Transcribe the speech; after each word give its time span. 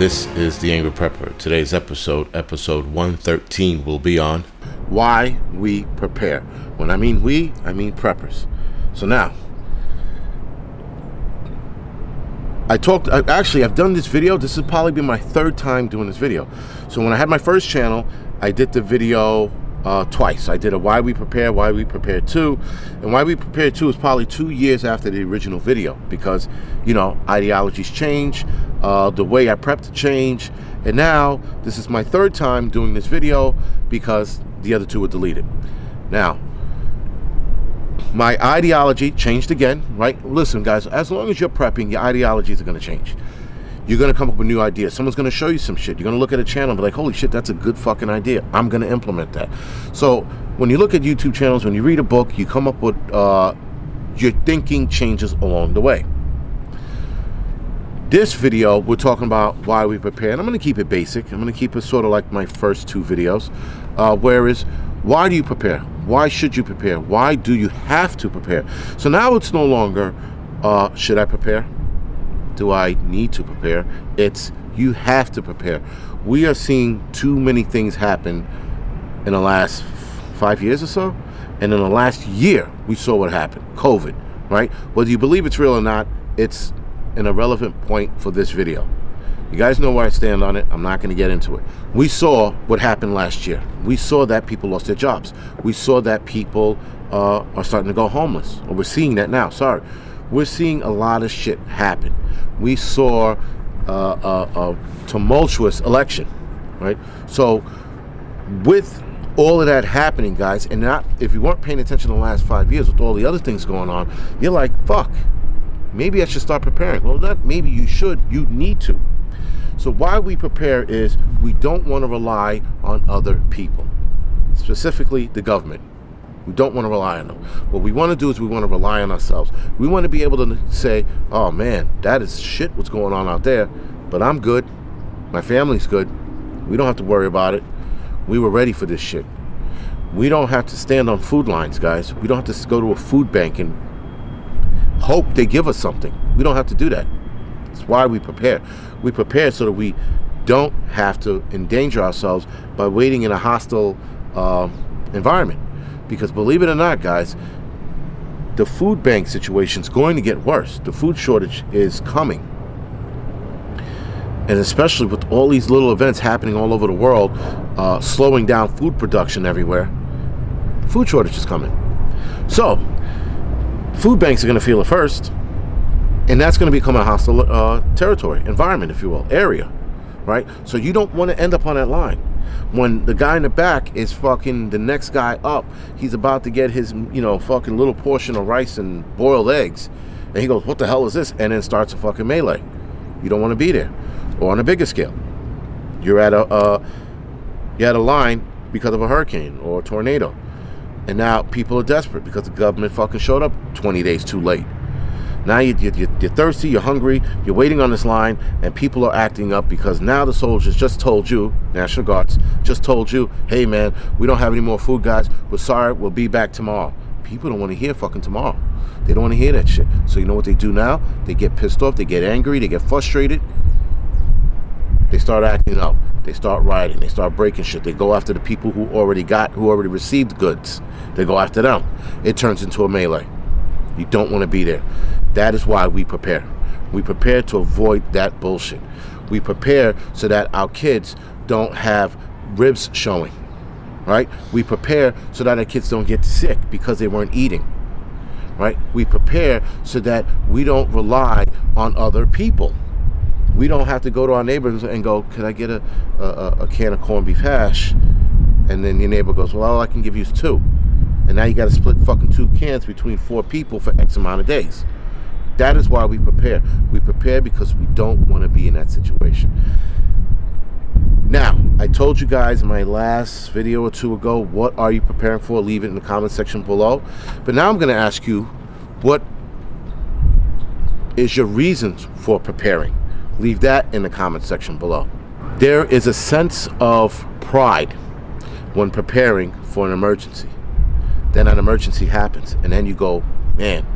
This 0.00 0.24
is 0.28 0.58
The 0.60 0.72
Angry 0.72 0.90
Prepper. 0.90 1.36
Today's 1.36 1.74
episode, 1.74 2.34
episode 2.34 2.86
113, 2.86 3.84
will 3.84 3.98
be 3.98 4.18
on 4.18 4.44
why 4.88 5.36
we 5.52 5.84
prepare. 5.98 6.40
When 6.78 6.90
I 6.90 6.96
mean 6.96 7.22
we, 7.22 7.52
I 7.66 7.74
mean 7.74 7.92
preppers. 7.92 8.46
So 8.94 9.04
now, 9.04 9.34
I 12.70 12.78
talked, 12.78 13.10
I, 13.10 13.18
actually, 13.28 13.62
I've 13.62 13.74
done 13.74 13.92
this 13.92 14.06
video. 14.06 14.38
This 14.38 14.56
has 14.56 14.64
probably 14.64 14.92
been 14.92 15.04
my 15.04 15.18
third 15.18 15.58
time 15.58 15.86
doing 15.86 16.06
this 16.06 16.16
video. 16.16 16.48
So 16.88 17.02
when 17.02 17.12
I 17.12 17.16
had 17.16 17.28
my 17.28 17.36
first 17.36 17.68
channel, 17.68 18.06
I 18.40 18.52
did 18.52 18.72
the 18.72 18.80
video 18.80 19.52
uh, 19.84 20.04
twice. 20.06 20.48
I 20.48 20.56
did 20.56 20.72
a 20.72 20.78
Why 20.78 21.00
We 21.00 21.12
Prepare, 21.12 21.52
Why 21.52 21.72
We 21.72 21.84
Prepare 21.84 22.22
2. 22.22 22.58
And 23.02 23.12
Why 23.12 23.22
We 23.22 23.36
Prepare 23.36 23.70
2 23.70 23.90
is 23.90 23.96
probably 23.96 24.24
two 24.24 24.48
years 24.48 24.82
after 24.82 25.10
the 25.10 25.22
original 25.22 25.58
video 25.58 25.94
because, 26.08 26.48
you 26.84 26.94
know, 26.94 27.20
ideologies 27.28 27.90
change, 27.90 28.46
uh, 28.82 29.10
the 29.10 29.24
way 29.24 29.50
I 29.50 29.54
prep 29.54 29.80
to 29.82 29.92
change. 29.92 30.50
And 30.84 30.96
now, 30.96 31.40
this 31.62 31.78
is 31.78 31.88
my 31.88 32.02
third 32.02 32.34
time 32.34 32.70
doing 32.70 32.94
this 32.94 33.06
video 33.06 33.54
because 33.88 34.40
the 34.62 34.74
other 34.74 34.86
two 34.86 35.00
were 35.00 35.08
deleted. 35.08 35.44
Now, 36.10 36.38
my 38.12 38.36
ideology 38.44 39.10
changed 39.12 39.50
again, 39.50 39.84
right? 39.96 40.22
Listen, 40.24 40.62
guys, 40.62 40.86
as 40.86 41.10
long 41.10 41.28
as 41.28 41.38
you're 41.38 41.48
prepping, 41.48 41.92
your 41.92 42.00
ideologies 42.00 42.60
are 42.60 42.64
going 42.64 42.78
to 42.78 42.84
change. 42.84 43.14
You're 43.86 43.98
going 43.98 44.12
to 44.12 44.16
come 44.16 44.30
up 44.30 44.36
with 44.36 44.46
new 44.46 44.60
ideas. 44.60 44.94
Someone's 44.94 45.16
going 45.16 45.30
to 45.30 45.36
show 45.36 45.48
you 45.48 45.58
some 45.58 45.76
shit. 45.76 45.98
You're 45.98 46.04
going 46.04 46.14
to 46.14 46.18
look 46.18 46.32
at 46.32 46.38
a 46.38 46.44
channel 46.44 46.70
and 46.70 46.78
be 46.78 46.82
like, 46.82 46.94
holy 46.94 47.12
shit, 47.12 47.30
that's 47.30 47.50
a 47.50 47.54
good 47.54 47.78
fucking 47.78 48.10
idea. 48.10 48.44
I'm 48.52 48.68
going 48.68 48.82
to 48.82 48.90
implement 48.90 49.32
that. 49.34 49.48
So 49.92 50.22
when 50.56 50.70
you 50.70 50.78
look 50.78 50.94
at 50.94 51.02
YouTube 51.02 51.34
channels, 51.34 51.64
when 51.64 51.74
you 51.74 51.82
read 51.82 51.98
a 51.98 52.04
book, 52.04 52.36
you 52.38 52.46
come 52.46 52.68
up 52.68 52.80
with 52.82 52.96
uh, 53.12 53.54
your 54.16 54.32
thinking 54.44 54.88
changes 54.88 55.32
along 55.32 55.74
the 55.74 55.80
way. 55.80 56.04
This 58.10 58.34
video, 58.34 58.76
we're 58.76 58.96
talking 58.96 59.22
about 59.22 59.54
why 59.68 59.86
we 59.86 59.96
prepare, 59.96 60.32
and 60.32 60.40
I'm 60.40 60.44
going 60.44 60.58
to 60.58 60.64
keep 60.64 60.78
it 60.78 60.88
basic. 60.88 61.30
I'm 61.30 61.40
going 61.40 61.52
to 61.52 61.56
keep 61.56 61.76
it 61.76 61.82
sort 61.82 62.04
of 62.04 62.10
like 62.10 62.32
my 62.32 62.44
first 62.44 62.88
two 62.88 63.04
videos. 63.04 63.54
Uh, 63.96 64.16
whereas, 64.16 64.62
why 65.04 65.28
do 65.28 65.36
you 65.36 65.44
prepare? 65.44 65.78
Why 66.06 66.26
should 66.26 66.56
you 66.56 66.64
prepare? 66.64 66.98
Why 66.98 67.36
do 67.36 67.54
you 67.54 67.68
have 67.68 68.16
to 68.16 68.28
prepare? 68.28 68.66
So 68.98 69.08
now 69.08 69.36
it's 69.36 69.52
no 69.52 69.64
longer, 69.64 70.12
uh, 70.64 70.92
should 70.96 71.18
I 71.18 71.24
prepare? 71.24 71.64
Do 72.56 72.72
I 72.72 72.94
need 73.04 73.32
to 73.34 73.44
prepare? 73.44 73.86
It's 74.16 74.50
you 74.74 74.92
have 74.92 75.30
to 75.30 75.40
prepare. 75.40 75.80
We 76.26 76.46
are 76.46 76.54
seeing 76.54 77.08
too 77.12 77.38
many 77.38 77.62
things 77.62 77.94
happen 77.94 78.44
in 79.24 79.34
the 79.34 79.40
last 79.40 79.84
five 80.34 80.60
years 80.64 80.82
or 80.82 80.88
so. 80.88 81.14
And 81.60 81.72
in 81.72 81.78
the 81.78 81.88
last 81.88 82.26
year, 82.26 82.68
we 82.88 82.96
saw 82.96 83.14
what 83.14 83.30
happened 83.30 83.64
COVID, 83.76 84.50
right? 84.50 84.72
Whether 84.94 85.10
you 85.10 85.18
believe 85.18 85.46
it's 85.46 85.60
real 85.60 85.74
or 85.74 85.80
not, 85.80 86.08
it's 86.36 86.72
an 87.26 87.36
relevant 87.36 87.80
point 87.82 88.20
for 88.20 88.30
this 88.30 88.50
video. 88.50 88.88
You 89.50 89.58
guys 89.58 89.80
know 89.80 89.90
where 89.90 90.06
I 90.06 90.10
stand 90.10 90.44
on 90.44 90.54
it. 90.56 90.64
I'm 90.70 90.82
not 90.82 91.00
going 91.00 91.08
to 91.10 91.16
get 91.16 91.30
into 91.30 91.56
it. 91.56 91.64
We 91.92 92.06
saw 92.06 92.52
what 92.68 92.78
happened 92.78 93.14
last 93.14 93.48
year. 93.48 93.60
We 93.84 93.96
saw 93.96 94.24
that 94.26 94.46
people 94.46 94.70
lost 94.70 94.86
their 94.86 94.94
jobs. 94.94 95.34
We 95.64 95.72
saw 95.72 96.00
that 96.02 96.24
people 96.24 96.78
uh, 97.10 97.40
are 97.56 97.64
starting 97.64 97.88
to 97.88 97.94
go 97.94 98.06
homeless. 98.06 98.60
Or 98.68 98.74
we're 98.74 98.84
seeing 98.84 99.16
that 99.16 99.28
now. 99.28 99.50
Sorry. 99.50 99.82
We're 100.30 100.44
seeing 100.44 100.82
a 100.82 100.90
lot 100.90 101.24
of 101.24 101.32
shit 101.32 101.58
happen. 101.60 102.14
We 102.60 102.76
saw 102.76 103.36
uh, 103.88 104.48
a, 104.54 104.60
a 104.60 104.78
tumultuous 105.08 105.80
election, 105.80 106.28
right? 106.78 106.98
So, 107.26 107.64
with 108.64 109.02
all 109.36 109.60
of 109.60 109.66
that 109.66 109.84
happening, 109.84 110.36
guys, 110.36 110.66
and 110.66 110.80
not 110.80 111.04
if 111.18 111.34
you 111.34 111.40
weren't 111.40 111.62
paying 111.62 111.80
attention 111.80 112.10
the 112.10 112.16
last 112.16 112.44
five 112.44 112.72
years 112.72 112.88
with 112.88 113.00
all 113.00 113.14
the 113.14 113.24
other 113.24 113.38
things 113.38 113.64
going 113.64 113.90
on, 113.90 114.12
you're 114.40 114.52
like, 114.52 114.70
fuck, 114.86 115.10
maybe 115.92 116.22
I 116.22 116.24
should 116.24 116.42
start 116.42 116.62
preparing. 116.62 117.02
Well, 117.02 117.18
not 117.18 117.44
maybe 117.44 117.70
you 117.70 117.86
should, 117.86 118.20
you 118.30 118.46
need 118.46 118.80
to. 118.82 119.00
So, 119.76 119.90
why 119.90 120.18
we 120.18 120.36
prepare 120.36 120.82
is 120.82 121.16
we 121.42 121.52
don't 121.54 121.86
want 121.86 122.02
to 122.02 122.06
rely 122.06 122.60
on 122.84 123.04
other 123.08 123.40
people, 123.50 123.86
specifically 124.54 125.28
the 125.28 125.42
government. 125.42 125.82
We 126.46 126.52
don't 126.52 126.74
want 126.74 126.84
to 126.84 126.90
rely 126.90 127.18
on 127.18 127.28
them. 127.28 127.36
What 127.70 127.82
we 127.82 127.92
want 127.92 128.10
to 128.10 128.16
do 128.16 128.30
is 128.30 128.40
we 128.40 128.46
want 128.46 128.62
to 128.62 128.66
rely 128.66 129.02
on 129.02 129.10
ourselves. 129.10 129.50
We 129.78 129.88
want 129.88 130.04
to 130.04 130.08
be 130.08 130.22
able 130.22 130.38
to 130.38 130.58
say, 130.70 131.06
oh 131.30 131.50
man, 131.50 131.88
that 132.02 132.22
is 132.22 132.40
shit 132.40 132.74
what's 132.76 132.88
going 132.88 133.12
on 133.12 133.28
out 133.28 133.44
there, 133.44 133.66
but 134.10 134.22
I'm 134.22 134.40
good. 134.40 134.66
My 135.32 135.42
family's 135.42 135.86
good. 135.86 136.08
We 136.68 136.76
don't 136.76 136.86
have 136.86 136.96
to 136.96 137.04
worry 137.04 137.26
about 137.26 137.54
it. 137.54 137.62
We 138.26 138.38
were 138.38 138.50
ready 138.50 138.72
for 138.72 138.86
this 138.86 139.00
shit. 139.00 139.24
We 140.14 140.28
don't 140.28 140.48
have 140.48 140.66
to 140.66 140.76
stand 140.76 141.08
on 141.08 141.20
food 141.20 141.46
lines, 141.46 141.78
guys. 141.78 142.14
We 142.14 142.26
don't 142.26 142.46
have 142.46 142.56
to 142.56 142.68
go 142.68 142.80
to 142.80 142.92
a 142.92 142.96
food 142.96 143.30
bank 143.30 143.58
and 143.58 143.76
hope 145.10 145.26
they 145.34 145.44
give 145.44 145.66
us 145.66 145.76
something. 145.76 146.14
We 146.36 146.44
don't 146.44 146.54
have 146.54 146.68
to 146.68 146.74
do 146.76 146.88
that. 146.90 147.04
That's 147.64 147.82
why 147.88 148.06
we 148.06 148.20
prepare. 148.20 148.62
We 149.02 149.10
prepare 149.10 149.50
so 149.50 149.64
that 149.64 149.72
we 149.72 149.92
don't 150.44 150.72
have 150.90 151.18
to 151.20 151.42
endanger 151.50 152.00
ourselves 152.00 152.46
by 152.76 152.86
waiting 152.86 153.22
in 153.22 153.32
a 153.32 153.36
hostile 153.36 153.96
uh, 154.36 154.68
environment. 155.12 155.58
Because 156.06 156.30
believe 156.30 156.62
it 156.62 156.68
or 156.68 156.76
not, 156.76 157.02
guys, 157.02 157.34
the 158.54 158.64
food 158.64 159.02
bank 159.02 159.26
situation 159.26 159.82
is 159.82 159.88
going 159.88 160.14
to 160.14 160.22
get 160.22 160.38
worse. 160.44 160.78
The 160.84 160.92
food 160.92 161.18
shortage 161.18 161.64
is 161.72 162.02
coming. 162.02 162.46
And 164.48 164.60
especially 164.60 165.06
with 165.06 165.28
all 165.32 165.48
these 165.48 165.70
little 165.70 165.90
events 165.90 166.20
happening 166.20 166.54
all 166.54 166.72
over 166.72 166.86
the 166.86 166.92
world, 166.92 167.32
uh, 167.76 168.00
slowing 168.00 168.46
down 168.46 168.76
food 168.76 168.96
production 168.96 169.44
everywhere, 169.44 169.90
food 170.86 171.08
shortage 171.08 171.36
is 171.36 171.46
coming. 171.46 171.72
So, 172.46 172.78
food 173.94 174.18
banks 174.18 174.42
are 174.42 174.46
going 174.46 174.58
to 174.58 174.64
feel 174.64 174.80
it 174.80 174.86
first 174.86 175.32
and 176.30 176.40
that's 176.40 176.56
going 176.56 176.70
to 176.70 176.76
become 176.76 176.94
a 176.94 177.02
hostile 177.02 177.40
uh, 177.40 177.82
territory, 177.96 178.38
environment, 178.46 178.92
if 178.92 179.02
you 179.02 179.10
will, 179.10 179.26
area, 179.32 179.70
right? 180.26 180.46
So 180.64 180.76
you 180.76 180.92
don't 180.92 181.12
want 181.12 181.32
to 181.32 181.38
end 181.40 181.54
up 181.54 181.66
on 181.66 181.74
that 181.74 181.88
line. 181.88 182.18
When 182.70 183.04
the 183.04 183.14
guy 183.14 183.36
in 183.36 183.42
the 183.42 183.48
back 183.48 183.96
is 183.96 184.12
fucking 184.12 184.70
the 184.70 184.78
next 184.78 185.10
guy 185.10 185.40
up, 185.42 185.64
he's 185.96 186.14
about 186.14 186.44
to 186.44 186.50
get 186.50 186.70
his, 186.70 186.92
you 186.92 187.20
know, 187.20 187.40
fucking 187.40 187.76
little 187.76 187.94
portion 187.94 188.36
of 188.36 188.46
rice 188.46 188.78
and 188.78 189.04
boiled 189.16 189.50
eggs, 189.50 189.90
and 190.28 190.36
he 190.36 190.46
goes, 190.46 190.64
"What 190.64 190.78
the 190.78 190.86
hell 190.86 191.04
is 191.04 191.14
this?" 191.14 191.32
And 191.32 191.52
then 191.52 191.62
starts 191.62 191.92
a 191.94 191.96
fucking 191.96 192.28
melee. 192.28 192.62
You 193.24 193.28
don't 193.28 193.40
want 193.40 193.50
to 193.50 193.56
be 193.56 193.72
there. 193.72 193.92
Or 194.38 194.52
on 194.52 194.60
a 194.60 194.64
bigger 194.64 194.86
scale, 194.86 195.12
you're 196.00 196.20
at 196.20 196.32
a 196.32 196.44
uh, 196.44 196.84
you're 197.76 197.88
at 197.88 197.96
a 197.96 198.00
line 198.00 198.46
because 198.70 198.94
of 198.94 199.02
a 199.02 199.08
hurricane 199.08 199.58
or 199.58 199.80
a 199.80 199.82
tornado, 199.82 200.36
and 201.06 201.16
now 201.18 201.42
people 201.42 201.78
are 201.78 201.82
desperate 201.82 202.24
because 202.24 202.44
the 202.44 202.50
government 202.50 202.92
fucking 202.92 203.20
showed 203.20 203.42
up 203.42 203.52
20 203.74 204.02
days 204.02 204.24
too 204.24 204.40
late. 204.40 204.64
Now 205.46 205.60
you, 205.60 205.74
you, 205.78 205.92
you're 206.20 206.30
thirsty, 206.30 206.68
you're 206.68 206.82
hungry, 206.82 207.22
you're 207.46 207.54
waiting 207.54 207.80
on 207.80 207.90
this 207.90 208.04
line, 208.04 208.38
and 208.62 208.74
people 208.74 209.04
are 209.06 209.14
acting 209.14 209.52
up 209.52 209.68
because 209.68 210.00
now 210.00 210.24
the 210.24 210.34
soldiers 210.34 210.76
just 210.76 211.00
told 211.00 211.30
you, 211.30 211.54
National 211.72 212.04
Guards, 212.04 212.38
just 212.62 212.82
told 212.82 213.10
you, 213.10 213.30
hey 213.48 213.64
man, 213.64 213.94
we 214.18 214.26
don't 214.26 214.38
have 214.38 214.52
any 214.52 214.60
more 214.60 214.78
food, 214.78 215.02
guys. 215.02 215.30
We're 215.50 215.58
sorry, 215.58 215.94
we'll 215.94 216.10
be 216.10 216.28
back 216.28 216.52
tomorrow. 216.52 216.94
People 217.24 217.48
don't 217.48 217.60
want 217.60 217.72
to 217.72 217.76
hear 217.76 217.94
fucking 217.94 218.20
tomorrow. 218.20 218.58
They 219.04 219.14
don't 219.14 219.22
want 219.22 219.32
to 219.32 219.38
hear 219.38 219.52
that 219.52 219.68
shit. 219.68 219.86
So 220.06 220.20
you 220.20 220.26
know 220.26 220.34
what 220.34 220.44
they 220.44 220.54
do 220.54 220.72
now? 220.72 221.00
They 221.24 221.34
get 221.34 221.56
pissed 221.56 221.80
off, 221.80 221.96
they 221.96 222.04
get 222.04 222.22
angry, 222.22 222.58
they 222.58 222.68
get 222.68 222.82
frustrated. 222.82 223.40
They 225.10 225.18
start 225.18 225.42
acting 225.42 225.78
up. 225.78 225.96
They 226.30 226.34
start 226.34 226.62
rioting. 226.62 227.00
They 227.00 227.08
start 227.08 227.34
breaking 227.34 227.64
shit. 227.64 227.82
They 227.82 227.92
go 227.92 228.14
after 228.14 228.32
the 228.32 228.38
people 228.38 228.70
who 228.70 228.86
already 228.90 229.24
got, 229.24 229.50
who 229.50 229.68
already 229.68 229.88
received 229.88 230.38
goods. 230.38 230.80
They 231.16 231.24
go 231.24 231.40
after 231.40 231.60
them. 231.60 231.84
It 232.22 232.36
turns 232.36 232.62
into 232.62 232.84
a 232.84 232.88
melee. 232.88 233.26
You 233.98 234.04
don't 234.04 234.30
want 234.30 234.42
to 234.42 234.46
be 234.46 234.62
there. 234.62 234.80
That 235.34 235.56
is 235.56 235.66
why 235.66 235.88
we 235.88 236.04
prepare. 236.04 236.48
We 236.92 237.02
prepare 237.02 237.42
to 237.42 237.56
avoid 237.56 238.12
that 238.12 238.38
bullshit. 238.38 238.80
We 239.28 239.40
prepare 239.40 239.96
so 240.12 240.28
that 240.28 240.54
our 240.54 240.68
kids 240.68 241.16
don't 241.48 241.74
have 241.74 242.16
ribs 242.50 242.90
showing, 242.92 243.32
right? 244.06 244.28
We 244.52 244.62
prepare 244.62 245.12
so 245.32 245.42
that 245.42 245.58
our 245.58 245.64
kids 245.64 245.90
don't 245.90 246.06
get 246.06 246.24
sick 246.24 246.58
because 246.70 247.00
they 247.00 247.08
weren't 247.08 247.34
eating, 247.34 247.66
right? 248.56 248.78
We 248.94 249.04
prepare 249.04 249.64
so 249.82 249.98
that 249.98 250.24
we 250.48 250.62
don't 250.62 250.92
rely 250.92 251.42
on 251.76 251.96
other 251.96 252.24
people. 252.24 252.72
We 253.60 253.68
don't 253.68 253.86
have 253.88 254.00
to 254.02 254.10
go 254.10 254.26
to 254.26 254.32
our 254.32 254.42
neighbors 254.42 254.84
and 254.84 255.04
go, 255.04 255.20
"Could 255.24 255.44
I 255.44 255.52
get 255.52 255.68
a, 255.68 255.82
a, 256.18 256.56
a 256.60 256.66
can 256.66 256.94
of 256.94 257.02
corned 257.02 257.26
beef 257.26 257.36
hash?" 257.36 257.92
And 258.70 258.82
then 258.82 258.98
your 259.00 259.10
neighbor 259.10 259.34
goes, 259.34 259.52
"Well, 259.52 259.70
all 259.70 259.82
I 259.82 259.86
can 259.86 260.00
give 260.00 260.16
you 260.16 260.22
is 260.22 260.32
two. 260.32 260.62
And 261.28 261.34
now 261.34 261.44
you 261.44 261.52
got 261.52 261.66
to 261.66 261.70
split 261.70 261.98
fucking 261.98 262.30
two 262.30 262.48
cans 262.58 262.86
between 262.86 263.18
four 263.18 263.42
people 263.42 263.78
for 263.78 263.92
X 264.00 264.16
amount 264.16 264.40
of 264.40 264.46
days. 264.46 264.86
That 265.58 265.76
is 265.76 265.90
why 265.90 266.06
we 266.06 266.18
prepare. 266.18 266.62
We 266.90 267.00
prepare 267.00 267.42
because 267.42 267.74
we 267.74 267.84
don't 267.84 268.28
want 268.28 268.44
to 268.44 268.48
be 268.48 268.66
in 268.66 268.72
that 268.74 268.90
situation. 268.90 269.52
Now, 271.24 271.60
I 271.78 271.86
told 271.86 272.18
you 272.18 272.26
guys 272.26 272.62
in 272.62 272.68
my 272.68 272.82
last 272.82 273.50
video 273.50 273.82
or 273.82 273.90
two 273.90 274.14
ago, 274.14 274.38
what 274.38 274.72
are 274.78 274.90
you 274.90 275.02
preparing 275.02 275.40
for? 275.40 275.60
Leave 275.60 275.84
it 275.84 275.88
in 275.88 275.96
the 275.96 276.00
comment 276.00 276.32
section 276.32 276.62
below. 276.62 277.02
But 277.44 277.54
now 277.54 277.68
I'm 277.68 277.76
going 277.76 277.90
to 277.90 277.94
ask 277.94 278.26
you, 278.26 278.44
what 279.02 279.22
is 281.18 281.36
your 281.36 281.44
reasons 281.44 282.08
for 282.14 282.40
preparing? 282.40 282.96
Leave 283.40 283.60
that 283.60 283.92
in 283.94 284.02
the 284.02 284.10
comment 284.10 284.44
section 284.44 284.76
below. 284.78 285.08
There 285.56 285.84
is 285.86 286.06
a 286.06 286.14
sense 286.14 286.68
of 286.78 287.26
pride 287.40 287.92
when 288.74 288.90
preparing 288.90 289.52
for 289.64 289.86
an 289.86 289.92
emergency. 289.92 290.48
Then 291.32 291.48
an 291.48 291.58
emergency 291.58 292.06
happens, 292.06 292.52
and 292.62 292.72
then 292.72 292.86
you 292.86 292.94
go, 292.94 293.22
man, 293.56 293.86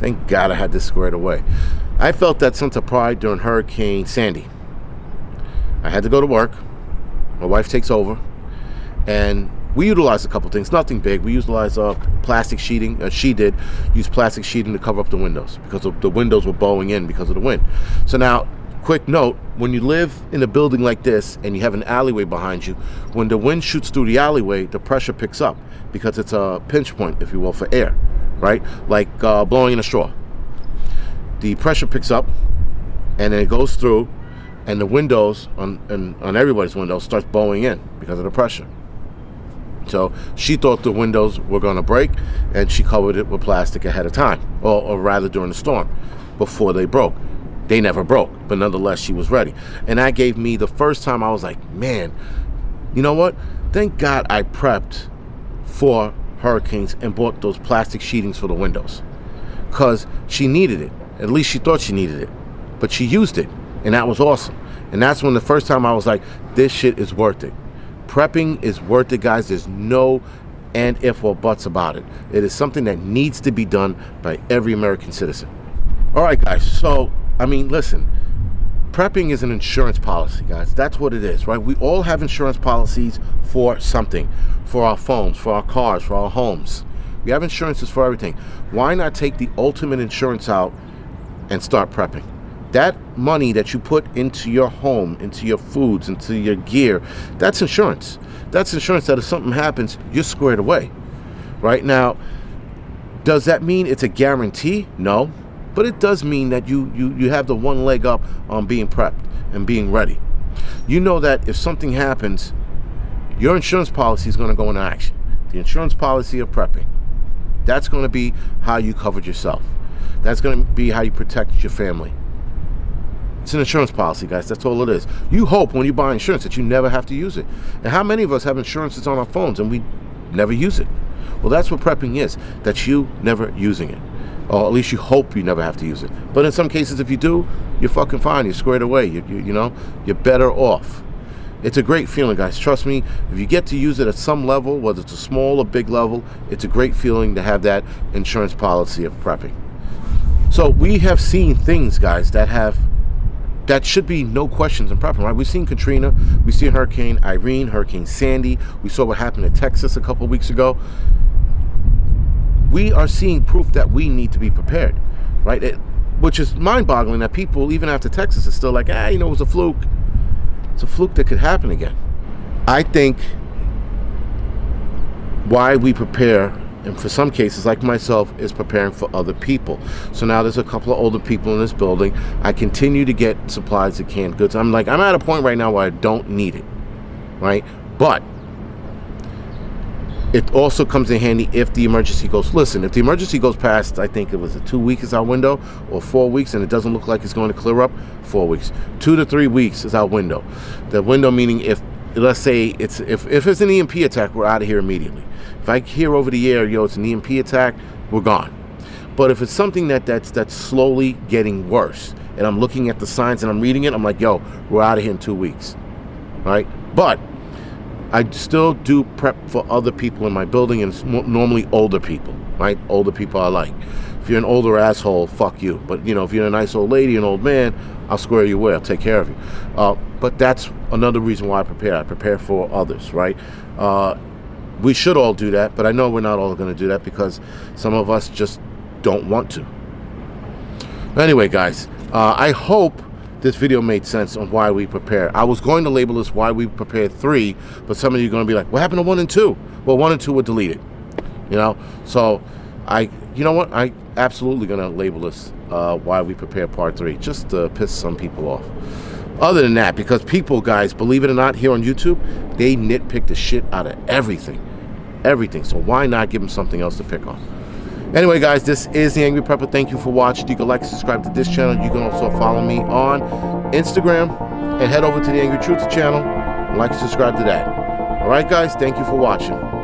Thank 0.00 0.28
God 0.28 0.50
I 0.50 0.54
had 0.54 0.72
this 0.72 0.86
squared 0.86 1.12
away. 1.12 1.44
I 1.98 2.12
felt 2.12 2.38
that 2.38 2.56
sense 2.56 2.74
of 2.74 2.86
pride 2.86 3.20
during 3.20 3.40
Hurricane 3.40 4.06
Sandy. 4.06 4.46
I 5.82 5.90
had 5.90 6.02
to 6.04 6.08
go 6.08 6.22
to 6.22 6.26
work. 6.26 6.52
My 7.38 7.44
wife 7.44 7.68
takes 7.68 7.90
over, 7.90 8.18
and 9.06 9.50
we 9.76 9.86
utilized 9.86 10.24
a 10.24 10.28
couple 10.30 10.48
things. 10.48 10.72
Nothing 10.72 11.00
big. 11.00 11.20
We 11.20 11.34
utilized 11.34 11.76
uh, 11.76 11.96
plastic 12.22 12.58
sheeting. 12.58 13.02
Uh, 13.02 13.10
she 13.10 13.34
did 13.34 13.54
use 13.94 14.08
plastic 14.08 14.42
sheeting 14.42 14.72
to 14.72 14.78
cover 14.78 15.00
up 15.00 15.10
the 15.10 15.18
windows 15.18 15.58
because 15.64 15.82
the 16.00 16.10
windows 16.10 16.46
were 16.46 16.54
bowing 16.54 16.88
in 16.88 17.06
because 17.06 17.28
of 17.28 17.34
the 17.34 17.42
wind. 17.42 17.62
So 18.06 18.16
now, 18.16 18.48
quick 18.80 19.08
note: 19.08 19.36
when 19.56 19.72
you 19.72 19.80
live 19.80 20.20
in 20.32 20.42
a 20.42 20.46
building 20.46 20.80
like 20.80 21.02
this 21.02 21.38
and 21.42 21.56
you 21.56 21.62
have 21.62 21.74
an 21.74 21.82
alleyway 21.84 22.24
behind 22.24 22.66
you, 22.66 22.74
when 23.12 23.28
the 23.28 23.38
wind 23.38 23.64
shoots 23.64 23.90
through 23.90 24.06
the 24.06 24.18
alleyway, 24.18 24.66
the 24.66 24.78
pressure 24.78 25.12
picks 25.12 25.40
up 25.40 25.56
because 25.92 26.18
it's 26.18 26.32
a 26.32 26.62
pinch 26.68 26.96
point, 26.96 27.22
if 27.22 27.32
you 27.32 27.40
will, 27.40 27.52
for 27.52 27.68
air, 27.72 27.94
right? 28.38 28.62
Like 28.88 29.08
uh, 29.22 29.44
blowing 29.44 29.72
in 29.74 29.78
a 29.78 29.82
straw. 29.82 30.12
The 31.40 31.54
pressure 31.54 31.86
picks 31.86 32.10
up, 32.10 32.26
and 33.18 33.32
then 33.32 33.40
it 33.40 33.48
goes 33.48 33.76
through 33.76 34.08
and 34.66 34.80
the 34.80 34.86
windows 34.86 35.48
on 35.56 35.80
and 35.88 36.14
on 36.22 36.36
everybody's 36.36 36.76
windows 36.76 37.02
starts 37.02 37.26
bowing 37.26 37.64
in 37.64 37.80
because 37.98 38.18
of 38.18 38.24
the 38.24 38.30
pressure. 38.30 38.66
So 39.86 40.12
she 40.36 40.56
thought 40.56 40.82
the 40.82 40.92
windows 40.92 41.40
were 41.40 41.58
going 41.58 41.76
to 41.76 41.82
break, 41.82 42.10
and 42.54 42.70
she 42.70 42.82
covered 42.82 43.16
it 43.16 43.26
with 43.26 43.40
plastic 43.40 43.84
ahead 43.84 44.06
of 44.06 44.12
time, 44.12 44.40
or, 44.62 44.82
or 44.82 45.00
rather 45.00 45.28
during 45.28 45.48
the 45.48 45.54
storm, 45.54 45.88
before 46.38 46.72
they 46.72 46.84
broke. 46.84 47.14
They 47.70 47.80
never 47.80 48.02
broke, 48.02 48.32
but 48.48 48.58
nonetheless, 48.58 48.98
she 48.98 49.12
was 49.12 49.30
ready. 49.30 49.54
And 49.86 50.00
that 50.00 50.16
gave 50.16 50.36
me 50.36 50.56
the 50.56 50.66
first 50.66 51.04
time 51.04 51.22
I 51.22 51.30
was 51.30 51.44
like, 51.44 51.70
man, 51.70 52.12
you 52.96 53.00
know 53.00 53.14
what? 53.14 53.36
Thank 53.72 53.96
God 53.96 54.26
I 54.28 54.42
prepped 54.42 55.08
for 55.66 56.12
hurricanes 56.40 56.96
and 57.00 57.14
bought 57.14 57.40
those 57.42 57.58
plastic 57.58 58.00
sheetings 58.00 58.34
for 58.34 58.48
the 58.48 58.54
windows. 58.54 59.02
Because 59.68 60.08
she 60.26 60.48
needed 60.48 60.80
it. 60.80 60.90
At 61.20 61.30
least 61.30 61.48
she 61.48 61.60
thought 61.60 61.80
she 61.80 61.92
needed 61.92 62.20
it. 62.20 62.28
But 62.80 62.90
she 62.90 63.04
used 63.04 63.38
it 63.38 63.48
and 63.84 63.94
that 63.94 64.08
was 64.08 64.18
awesome. 64.18 64.56
And 64.90 65.00
that's 65.00 65.22
when 65.22 65.34
the 65.34 65.40
first 65.40 65.68
time 65.68 65.86
I 65.86 65.92
was 65.92 66.08
like, 66.08 66.22
this 66.56 66.72
shit 66.72 66.98
is 66.98 67.14
worth 67.14 67.44
it. 67.44 67.52
Prepping 68.08 68.60
is 68.64 68.80
worth 68.80 69.12
it, 69.12 69.20
guys. 69.20 69.46
There's 69.46 69.68
no 69.68 70.20
and 70.74 71.00
if 71.04 71.22
or 71.22 71.36
buts 71.36 71.66
about 71.66 71.96
it. 71.96 72.04
It 72.32 72.42
is 72.42 72.52
something 72.52 72.82
that 72.86 72.98
needs 72.98 73.40
to 73.42 73.52
be 73.52 73.64
done 73.64 73.96
by 74.22 74.40
every 74.50 74.72
American 74.72 75.12
citizen. 75.12 75.48
All 76.16 76.24
right, 76.24 76.44
guys. 76.44 76.68
So, 76.68 77.12
I 77.40 77.46
mean, 77.46 77.68
listen, 77.68 78.08
prepping 78.92 79.30
is 79.30 79.42
an 79.42 79.50
insurance 79.50 79.98
policy, 79.98 80.44
guys. 80.44 80.74
That's 80.74 81.00
what 81.00 81.14
it 81.14 81.24
is, 81.24 81.46
right? 81.46 81.58
We 81.58 81.74
all 81.76 82.02
have 82.02 82.22
insurance 82.22 82.58
policies 82.58 83.18
for 83.42 83.80
something 83.80 84.28
for 84.64 84.84
our 84.84 84.96
phones, 84.96 85.36
for 85.36 85.54
our 85.54 85.64
cars, 85.64 86.04
for 86.04 86.14
our 86.14 86.30
homes. 86.30 86.84
We 87.24 87.32
have 87.32 87.42
insurances 87.42 87.90
for 87.90 88.04
everything. 88.04 88.34
Why 88.70 88.94
not 88.94 89.14
take 89.14 89.38
the 89.38 89.48
ultimate 89.58 89.98
insurance 89.98 90.48
out 90.48 90.72
and 91.48 91.62
start 91.62 91.90
prepping? 91.90 92.24
that 92.72 92.96
money 93.18 93.52
that 93.52 93.72
you 93.72 93.80
put 93.80 94.04
into 94.16 94.50
your 94.50 94.68
home, 94.68 95.16
into 95.20 95.46
your 95.46 95.58
foods, 95.58 96.08
into 96.08 96.36
your 96.36 96.56
gear, 96.56 97.02
that's 97.38 97.60
insurance. 97.60 98.18
That's 98.50 98.72
insurance 98.72 99.06
that 99.06 99.18
if 99.18 99.24
something 99.24 99.52
happens, 99.52 99.98
you're 100.12 100.24
squared 100.24 100.58
away. 100.58 100.90
Right 101.60 101.84
now, 101.84 102.16
does 103.24 103.44
that 103.44 103.62
mean 103.62 103.86
it's 103.86 104.02
a 104.02 104.08
guarantee? 104.08 104.86
No. 104.98 105.30
But 105.74 105.86
it 105.86 106.00
does 106.00 106.24
mean 106.24 106.50
that 106.50 106.68
you, 106.68 106.92
you, 106.94 107.14
you 107.16 107.30
have 107.30 107.46
the 107.46 107.54
one 107.54 107.84
leg 107.84 108.04
up 108.04 108.22
on 108.48 108.66
being 108.66 108.88
prepped 108.88 109.24
and 109.52 109.66
being 109.66 109.92
ready. 109.92 110.18
You 110.86 111.00
know 111.00 111.20
that 111.20 111.48
if 111.48 111.56
something 111.56 111.92
happens, 111.92 112.52
your 113.38 113.56
insurance 113.56 113.90
policy 113.90 114.28
is 114.28 114.36
going 114.36 114.50
to 114.50 114.56
go 114.56 114.68
into 114.68 114.80
action. 114.80 115.16
The 115.52 115.58
insurance 115.58 115.94
policy 115.94 116.38
of 116.40 116.50
prepping. 116.50 116.86
That's 117.64 117.88
going 117.88 118.02
to 118.02 118.08
be 118.08 118.34
how 118.62 118.76
you 118.76 118.94
covered 118.94 119.26
yourself. 119.26 119.62
That's 120.22 120.40
going 120.40 120.66
to 120.66 120.72
be 120.72 120.90
how 120.90 121.02
you 121.02 121.10
protect 121.10 121.62
your 121.62 121.70
family. 121.70 122.12
It's 123.42 123.54
an 123.54 123.60
insurance 123.60 123.90
policy, 123.90 124.26
guys. 124.26 124.48
That's 124.48 124.64
all 124.64 124.82
it 124.82 124.88
is. 124.88 125.06
You 125.30 125.46
hope 125.46 125.72
when 125.72 125.86
you 125.86 125.92
buy 125.92 126.12
insurance 126.12 126.42
that 126.42 126.56
you 126.56 126.62
never 126.62 126.90
have 126.90 127.06
to 127.06 127.14
use 127.14 127.36
it. 127.36 127.46
And 127.76 127.86
how 127.86 128.02
many 128.02 128.22
of 128.22 128.32
us 128.32 128.44
have 128.44 128.58
insurance 128.58 128.96
that's 128.96 129.06
on 129.06 129.18
our 129.18 129.24
phones 129.24 129.58
and 129.58 129.70
we 129.70 129.82
never 130.32 130.52
use 130.52 130.78
it? 130.78 130.88
Well, 131.42 131.48
that's 131.50 131.70
what 131.70 131.80
prepping 131.80 132.16
is. 132.16 132.36
That 132.64 132.86
you 132.86 133.08
never 133.22 133.50
using 133.56 133.90
it. 133.90 133.98
Or 134.50 134.66
at 134.66 134.72
least 134.72 134.90
you 134.90 134.98
hope 134.98 135.36
you 135.36 135.42
never 135.44 135.62
have 135.62 135.76
to 135.78 135.86
use 135.86 136.02
it. 136.02 136.10
But 136.34 136.44
in 136.44 136.50
some 136.50 136.68
cases, 136.68 136.98
if 136.98 137.08
you 137.08 137.16
do, 137.16 137.46
you're 137.80 137.88
fucking 137.88 138.18
fine. 138.18 138.46
You're 138.46 138.54
squared 138.54 138.82
away. 138.82 139.06
You, 139.06 139.24
you, 139.28 139.38
you 139.38 139.52
know, 139.52 139.72
you're 140.04 140.16
better 140.16 140.50
off. 140.50 141.02
It's 141.62 141.76
a 141.76 141.82
great 141.82 142.08
feeling, 142.08 142.36
guys. 142.36 142.58
Trust 142.58 142.84
me, 142.84 143.04
if 143.30 143.38
you 143.38 143.46
get 143.46 143.64
to 143.66 143.76
use 143.76 144.00
it 144.00 144.08
at 144.08 144.16
some 144.16 144.46
level, 144.46 144.78
whether 144.78 145.02
it's 145.02 145.12
a 145.12 145.16
small 145.16 145.58
or 145.60 145.64
big 145.64 145.88
level, 145.88 146.24
it's 146.50 146.64
a 146.64 146.68
great 146.68 146.96
feeling 146.96 147.34
to 147.36 147.42
have 147.42 147.62
that 147.62 147.84
insurance 148.12 148.54
policy 148.54 149.04
of 149.04 149.12
prepping. 149.22 149.54
So 150.50 150.68
we 150.68 150.98
have 150.98 151.20
seen 151.20 151.54
things, 151.54 151.98
guys, 151.98 152.32
that 152.32 152.48
have 152.48 152.76
that 153.66 153.86
should 153.86 154.06
be 154.06 154.24
no 154.24 154.48
questions 154.48 154.90
in 154.90 154.98
prepping, 154.98 155.18
right? 155.18 155.34
We've 155.34 155.46
seen 155.46 155.64
Katrina, 155.64 156.12
we've 156.44 156.54
seen 156.54 156.72
Hurricane 156.72 157.20
Irene, 157.22 157.68
Hurricane 157.68 158.04
Sandy, 158.04 158.58
we 158.82 158.88
saw 158.88 159.04
what 159.04 159.18
happened 159.18 159.44
in 159.44 159.52
Texas 159.52 159.96
a 159.96 160.00
couple 160.00 160.26
weeks 160.26 160.50
ago. 160.50 160.76
We 162.70 162.92
are 162.92 163.08
seeing 163.08 163.42
proof 163.42 163.72
that 163.72 163.90
we 163.90 164.08
need 164.08 164.32
to 164.32 164.38
be 164.38 164.50
prepared, 164.50 164.96
right? 165.44 165.62
It, 165.62 165.74
which 166.20 166.38
is 166.38 166.54
mind 166.54 166.86
boggling 166.86 167.20
that 167.20 167.32
people, 167.32 167.72
even 167.72 167.88
after 167.88 168.08
Texas, 168.08 168.46
are 168.46 168.52
still 168.52 168.72
like, 168.72 168.88
ah, 168.90 169.08
you 169.08 169.18
know, 169.18 169.26
it 169.26 169.30
was 169.30 169.40
a 169.40 169.46
fluke. 169.46 169.84
It's 170.74 170.82
a 170.82 170.86
fluke 170.86 171.14
that 171.14 171.26
could 171.26 171.38
happen 171.38 171.70
again. 171.70 171.96
I 172.66 172.82
think 172.82 173.18
why 175.46 175.76
we 175.76 175.92
prepare 175.92 176.54
and 176.84 176.98
for 176.98 177.10
some 177.10 177.30
cases, 177.30 177.66
like 177.66 177.82
myself, 177.82 178.32
is 178.38 178.52
preparing 178.52 178.92
for 178.92 179.14
other 179.14 179.34
people. 179.34 179.78
So 180.12 180.24
now 180.24 180.42
there's 180.42 180.56
a 180.56 180.64
couple 180.64 180.92
of 180.92 180.98
older 180.98 181.18
people 181.18 181.52
in 181.52 181.60
this 181.60 181.74
building. 181.74 182.16
I 182.42 182.52
continue 182.52 183.04
to 183.04 183.12
get 183.12 183.36
supplies 183.50 184.00
of 184.00 184.08
canned 184.08 184.38
goods. 184.38 184.56
I'm 184.56 184.72
like, 184.72 184.88
I'm 184.88 185.00
at 185.00 185.14
a 185.14 185.18
point 185.18 185.44
right 185.44 185.58
now 185.58 185.72
where 185.72 185.84
I 185.84 185.90
don't 185.90 186.30
need 186.30 186.54
it, 186.54 186.64
right? 187.38 187.64
But 187.98 188.22
it 190.32 190.54
also 190.54 190.84
comes 190.84 191.10
in 191.10 191.20
handy 191.20 191.48
if 191.52 191.72
the 191.74 191.84
emergency 191.84 192.28
goes. 192.28 192.54
Listen, 192.54 192.84
if 192.84 192.92
the 192.92 193.00
emergency 193.00 193.38
goes 193.38 193.56
past, 193.56 193.98
I 193.98 194.06
think 194.06 194.32
it 194.32 194.36
was 194.36 194.54
a 194.54 194.60
two 194.60 194.78
week 194.78 195.02
is 195.02 195.12
our 195.12 195.24
window, 195.24 195.60
or 195.90 196.00
four 196.00 196.30
weeks, 196.30 196.54
and 196.54 196.62
it 196.62 196.70
doesn't 196.70 196.92
look 196.92 197.08
like 197.08 197.24
it's 197.24 197.32
going 197.32 197.52
to 197.52 197.58
clear 197.58 197.80
up, 197.80 197.90
four 198.22 198.46
weeks. 198.46 198.72
Two 199.00 199.16
to 199.16 199.24
three 199.24 199.48
weeks 199.48 199.84
is 199.84 199.94
our 199.94 200.06
window. 200.06 200.44
The 200.90 201.02
window 201.02 201.30
meaning 201.30 201.60
if 201.60 201.82
let's 202.14 202.38
say 202.38 202.74
it's 202.78 203.00
if, 203.00 203.26
if 203.26 203.46
it's 203.46 203.60
an 203.60 203.70
EMP 203.70 203.96
attack, 203.96 204.34
we're 204.34 204.46
out 204.46 204.62
of 204.62 204.68
here 204.68 204.78
immediately. 204.78 205.24
If 205.62 205.68
I 205.68 205.80
hear 205.80 206.14
over 206.14 206.30
the 206.30 206.52
air, 206.52 206.66
yo, 206.66 206.84
it's 206.84 206.96
an 206.96 207.04
EMP 207.04 207.30
attack, 207.30 207.74
we're 208.10 208.20
gone. 208.20 208.56
But 209.16 209.30
if 209.30 209.42
it's 209.42 209.52
something 209.52 209.88
that 209.88 210.06
that's 210.06 210.30
that's 210.30 210.54
slowly 210.54 211.14
getting 211.28 211.68
worse, 211.68 212.14
and 212.36 212.46
I'm 212.46 212.60
looking 212.60 212.88
at 212.88 213.00
the 213.00 213.06
signs 213.06 213.42
and 213.42 213.50
I'm 213.50 213.60
reading 213.60 213.84
it, 213.84 213.94
I'm 213.94 214.04
like, 214.04 214.20
yo, 214.20 214.40
we're 214.70 214.82
out 214.82 214.98
of 214.98 215.04
here 215.04 215.10
in 215.12 215.18
two 215.18 215.34
weeks, 215.34 215.76
right? 216.44 216.66
But 216.94 217.18
I 218.12 218.28
still 218.30 218.74
do 218.74 219.04
prep 219.04 219.36
for 219.48 219.64
other 219.70 219.92
people 219.92 220.26
in 220.26 220.32
my 220.32 220.44
building, 220.44 220.82
and 220.82 220.92
it's 220.92 221.04
normally 221.04 221.68
older 221.70 222.00
people, 222.00 222.34
right? 222.58 222.78
Older 222.88 223.12
people 223.12 223.40
I 223.40 223.48
like. 223.48 223.72
If 224.20 224.28
you're 224.28 224.38
an 224.38 224.44
older 224.44 224.78
asshole, 224.78 225.28
fuck 225.28 225.62
you. 225.62 225.80
But 225.86 226.04
you 226.04 226.14
know, 226.14 226.24
if 226.24 226.32
you're 226.32 226.46
a 226.46 226.50
nice 226.50 226.74
old 226.74 226.90
lady, 226.90 227.16
an 227.16 227.24
old 227.24 227.42
man, 227.42 227.74
I'll 228.08 228.18
square 228.18 228.44
you 228.44 228.56
away. 228.56 228.74
I'll 228.74 228.80
take 228.80 229.00
care 229.00 229.20
of 229.20 229.28
you. 229.28 229.36
Uh, 229.76 229.94
but 230.18 230.38
that's 230.38 230.70
another 230.90 231.20
reason 231.20 231.48
why 231.48 231.60
I 231.60 231.62
prepare. 231.62 231.94
I 231.94 232.02
prepare 232.02 232.38
for 232.38 232.70
others, 232.72 233.12
right? 233.12 233.38
Uh, 233.78 234.18
we 234.82 234.92
should 234.94 235.16
all 235.16 235.34
do 235.34 235.50
that, 235.52 235.76
but 235.76 235.86
I 235.86 235.92
know 235.92 236.10
we're 236.10 236.20
not 236.20 236.38
all 236.38 236.54
going 236.54 236.72
to 236.72 236.78
do 236.78 236.88
that 236.88 237.04
because 237.04 237.40
some 237.76 237.94
of 237.94 238.10
us 238.10 238.28
just 238.28 238.60
don't 239.02 239.28
want 239.28 239.50
to. 239.52 239.66
Anyway, 241.16 241.48
guys, 241.48 241.86
uh, 242.12 242.34
I 242.36 242.50
hope 242.50 243.00
this 243.42 243.56
video 243.56 243.80
made 243.80 244.06
sense 244.06 244.36
on 244.36 244.50
why 244.50 244.70
we 244.70 244.86
prepare. 244.86 245.34
I 245.36 245.44
was 245.44 245.60
going 245.60 245.84
to 245.84 245.90
label 245.90 246.16
this 246.16 246.34
why 246.34 246.52
we 246.52 246.66
prepared 246.66 247.12
three, 247.12 247.56
but 247.86 247.96
some 247.96 248.14
of 248.14 248.20
you 248.20 248.28
are 248.28 248.30
going 248.30 248.44
to 248.44 248.48
be 248.48 248.54
like, 248.54 248.70
what 248.72 248.80
happened 248.80 248.98
to 248.98 249.02
one 249.02 249.18
and 249.18 249.28
two? 249.28 249.56
Well, 249.84 249.98
one 249.98 250.12
and 250.12 250.20
two 250.20 250.32
were 250.32 250.42
deleted, 250.42 250.80
you 251.50 251.56
know? 251.56 251.76
So 252.04 252.42
I, 252.86 253.10
you 253.34 253.44
know 253.44 253.52
what? 253.52 253.72
I 253.72 253.92
absolutely 254.16 254.66
going 254.66 254.80
to 254.80 254.88
label 254.88 255.20
this 255.20 255.52
uh, 255.70 255.96
why 255.98 256.20
we 256.22 256.34
prepare 256.34 256.68
part 256.68 256.96
three, 256.96 257.16
just 257.18 257.48
to 257.50 257.68
piss 257.70 257.92
some 257.92 258.16
people 258.16 258.48
off. 258.48 258.64
Other 259.40 259.62
than 259.62 259.74
that, 259.74 259.96
because 259.96 260.22
people, 260.24 260.60
guys, 260.60 260.92
believe 260.92 261.24
it 261.24 261.30
or 261.30 261.34
not, 261.34 261.54
here 261.56 261.72
on 261.72 261.82
YouTube, 261.82 262.18
they 262.58 262.76
nitpick 262.76 263.26
the 263.26 263.34
shit 263.34 263.64
out 263.72 263.86
of 263.86 263.96
everything. 264.08 264.60
Everything. 265.24 265.64
So 265.64 265.78
why 265.78 266.06
not 266.06 266.28
give 266.28 266.42
them 266.42 266.48
something 266.48 266.82
else 266.82 266.98
to 266.98 267.04
pick 267.04 267.26
on? 267.26 267.59
Anyway, 268.14 268.40
guys, 268.40 268.64
this 268.64 268.86
is 268.88 269.14
The 269.14 269.22
Angry 269.22 269.40
Prepper. 269.40 269.70
Thank 269.70 269.92
you 269.92 269.98
for 269.98 270.12
watching. 270.12 270.48
You 270.48 270.56
can 270.56 270.66
like 270.66 270.84
subscribe 270.84 271.22
to 271.22 271.30
this 271.30 271.48
channel. 271.48 271.82
You 271.84 271.90
can 271.90 272.02
also 272.02 272.28
follow 272.38 272.60
me 272.60 272.78
on 272.80 273.20
Instagram 273.72 274.36
and 274.80 274.90
head 274.90 275.04
over 275.04 275.20
to 275.20 275.26
The 275.30 275.40
Angry 275.40 275.62
Truth 275.62 275.88
channel. 275.88 276.20
Like 276.76 276.90
and 276.90 277.00
subscribe 277.00 277.36
to 277.36 277.44
that. 277.44 277.68
All 278.22 278.28
right, 278.28 278.48
guys, 278.48 278.74
thank 278.74 278.98
you 278.98 279.04
for 279.04 279.14
watching. 279.14 279.79